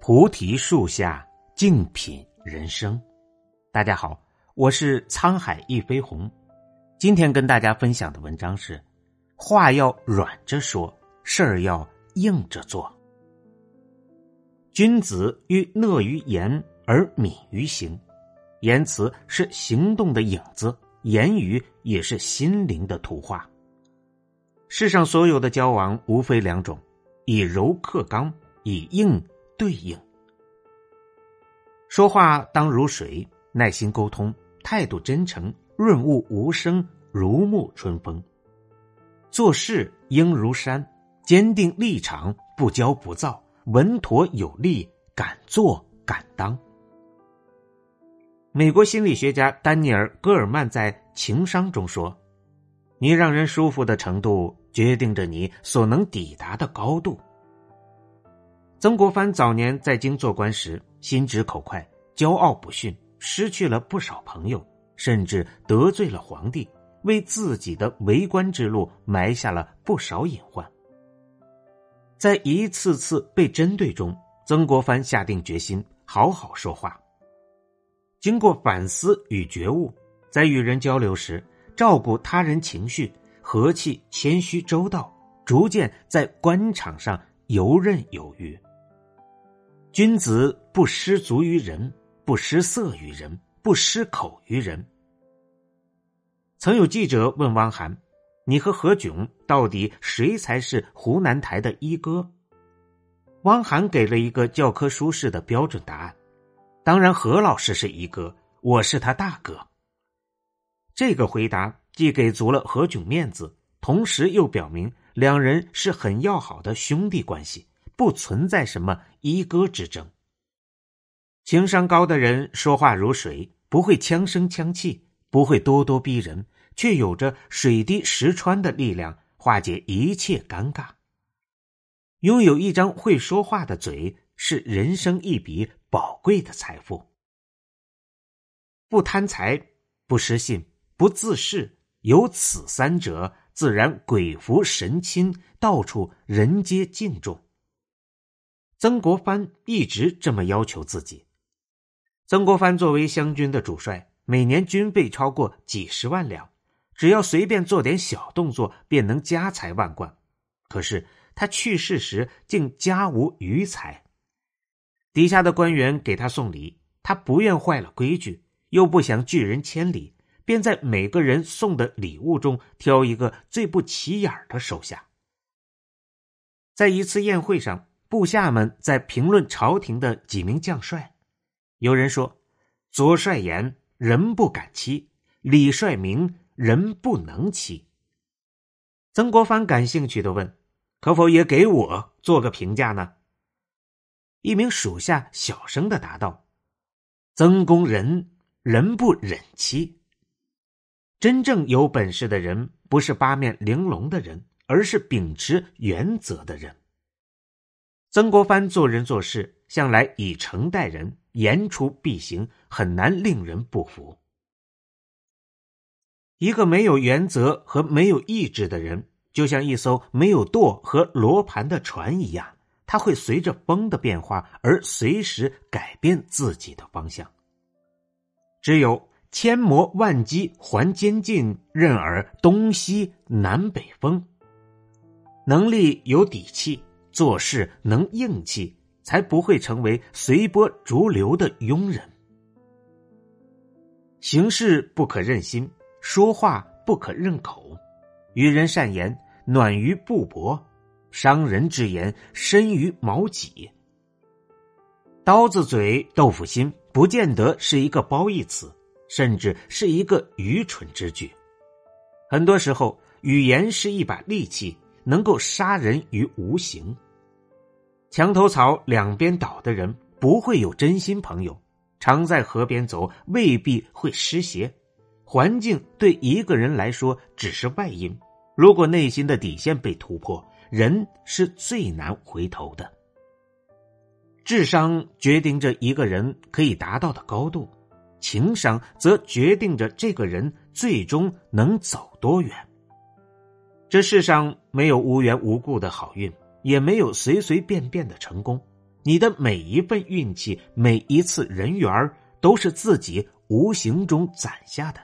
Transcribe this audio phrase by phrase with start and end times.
[0.00, 1.24] 菩提树下，
[1.54, 3.00] 静品人生。
[3.70, 4.20] 大家好，
[4.54, 6.28] 我是沧海一飞鸿。
[6.98, 8.82] 今天跟大家分享的文章是：
[9.36, 12.92] 话要软着说，事儿要硬着做。
[14.72, 17.98] 君子欲讷于言而敏于行，
[18.60, 23.49] 言辞是行动的影子，言语也是心灵的图画。
[24.72, 26.78] 世上所有的交往无非两种：
[27.24, 28.32] 以柔克刚，
[28.62, 29.20] 以硬
[29.58, 29.98] 对应。
[31.88, 34.32] 说话当如水，耐心沟通，
[34.62, 35.52] 态度真诚。
[35.76, 38.22] 润物无声，如沐春风。
[39.32, 40.88] 做事应如山，
[41.24, 46.56] 坚定立场，不骄不躁，稳妥有力，敢做敢当。
[48.52, 52.16] 美国心理学家丹尼尔·戈尔曼在《情商》中说
[53.00, 57.18] ：“你让人舒服的程度，决定着你所能抵达的高度。”
[58.78, 64.64] 曾国藩早年在京做官时，心直口快，骄傲不逊，失去了不少朋友。
[64.96, 66.68] 甚至得罪了皇帝，
[67.04, 70.70] 为自己的为官之路埋下了不少隐患。
[72.18, 74.14] 在一次次被针对中，
[74.46, 77.00] 曾国藩下定决心好好说话。
[78.20, 79.90] 经过反思与觉悟，
[80.30, 81.42] 在与人交流时，
[81.74, 83.10] 照顾他人情绪，
[83.52, 85.12] 和气、谦虚、周到，
[85.44, 88.56] 逐渐在官场上游刃有余。
[89.90, 91.92] 君子不失足于人，
[92.24, 93.36] 不失色于人。
[93.60, 94.86] 不失口于人。
[96.58, 98.00] 曾有记者问汪涵
[98.46, 102.30] ：“你和何炅到底谁才是湖南台的一哥？”
[103.42, 106.16] 汪涵给了一个教科书式的标准答案
[106.84, 109.66] ：“当然，何老师是一哥，我是他大哥。”
[110.94, 120.10] 这个回答既给足了何炅面子，同时又表明两人是很要好的兄弟关系，不存在什么一哥之争。
[121.44, 126.46] 情商高的人说话如水，不会枪声枪气，不会咄咄逼人，
[126.76, 130.90] 却有着水滴石穿的力量，化解一切尴尬。
[132.20, 137.10] 拥有一张会说话的嘴，是人生一笔宝贵的财富。
[138.88, 139.70] 不贪财，
[140.06, 140.64] 不失信，
[140.96, 147.44] 不自恃，有此三者，自然鬼服神亲，到处人皆敬重。
[148.78, 151.26] 曾国藩一直这么要求自己。
[152.26, 156.48] 曾国藩作为湘军的主帅，每年军费超过几十万两，
[156.94, 160.16] 只要随便做点小动作，便能家财万贯。
[160.68, 164.04] 可是他去世时竟家无余财，
[165.12, 170.14] 底下的官员给他送礼，他不愿坏了规矩，又不想拒人千里，
[170.50, 175.06] 便在每个人送的礼物中挑一个最不起眼的收下。
[176.74, 181.14] 在一次宴会上，部下们在评论朝廷的几名将帅。
[181.78, 182.42] 有人说
[182.90, 185.06] ：“左帅言，人不敢欺；
[185.40, 187.86] 李帅明，人不能欺。”
[189.14, 190.58] 曾国藩感兴趣的问
[190.98, 193.12] ：“可否也给我做个评价呢？”
[194.42, 196.44] 一名属下小声的答道
[197.36, 198.32] ：“曾公仁，
[198.64, 199.99] 人不忍欺。
[201.20, 206.74] 真正有本事的人，不是八面玲珑的人，而是秉持原则的人。”
[208.10, 211.16] 曾国藩做人做事，向来以诚待人。
[211.32, 214.18] 言出必行，很难令人不服。
[216.38, 227.30] 一个没有原则和没有意志的人，就像一艘没有舵和罗盘的船一样，他会随着风的变化而随时改变自己的方向。
[228.60, 234.24] 只有千磨万击还坚劲，任尔东西南北风。
[235.46, 236.82] 能力有底气，
[237.12, 238.76] 做事能硬气。
[239.02, 242.00] 才不会成为随波逐流的庸人。
[244.20, 245.68] 行事不可任心，
[246.00, 247.76] 说话不可任口，
[248.34, 250.56] 与人善言，暖于布帛；
[251.10, 253.68] 伤人之言，深于矛戟。
[255.24, 258.72] 刀子嘴豆腐心，不见得是一个褒义词，
[259.10, 261.30] 甚至是一个愚蠢之举。
[262.30, 264.74] 很多时候，语言是一把利器，
[265.04, 266.96] 能够杀人于无形。
[268.08, 271.60] 墙头草两边倒的人不会有真心朋友，
[271.98, 274.72] 常在河边走未必会湿鞋。
[275.24, 278.16] 环境对一个人来说只是外因，
[278.56, 282.90] 如果内心的底线被突破，人是最难回头的。
[284.44, 287.68] 智商决定着一个人可以达到的高度，
[288.20, 292.52] 情商则决定着这个人最终能走多远。
[293.88, 296.32] 这世上没有无缘无故的好运，
[296.62, 298.60] 也没有随随便便的成功。
[299.02, 305.00] 你的每一份运气，每一次人缘都是自己无形中攒下的。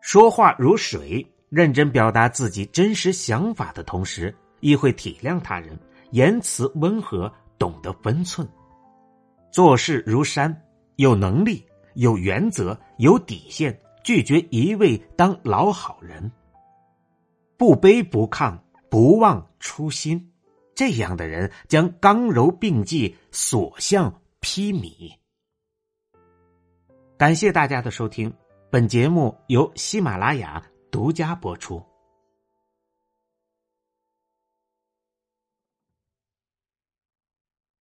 [0.00, 5.78] 说话如水，认真表达自己真实想法的同时，亦会体谅他人，
[6.10, 8.48] 言辞温和，懂得分寸。
[9.52, 10.54] 做事如山，
[10.96, 11.64] 有能力、
[11.96, 16.30] 有原则、有底线，拒绝一味当老好人。
[17.56, 18.58] 不卑不亢，
[18.90, 20.32] 不忘初心，
[20.74, 25.10] 这样的人将刚柔并济，所向披靡。
[27.16, 28.32] 感谢大家的收听，
[28.70, 31.82] 本节目由喜马拉雅独家播出。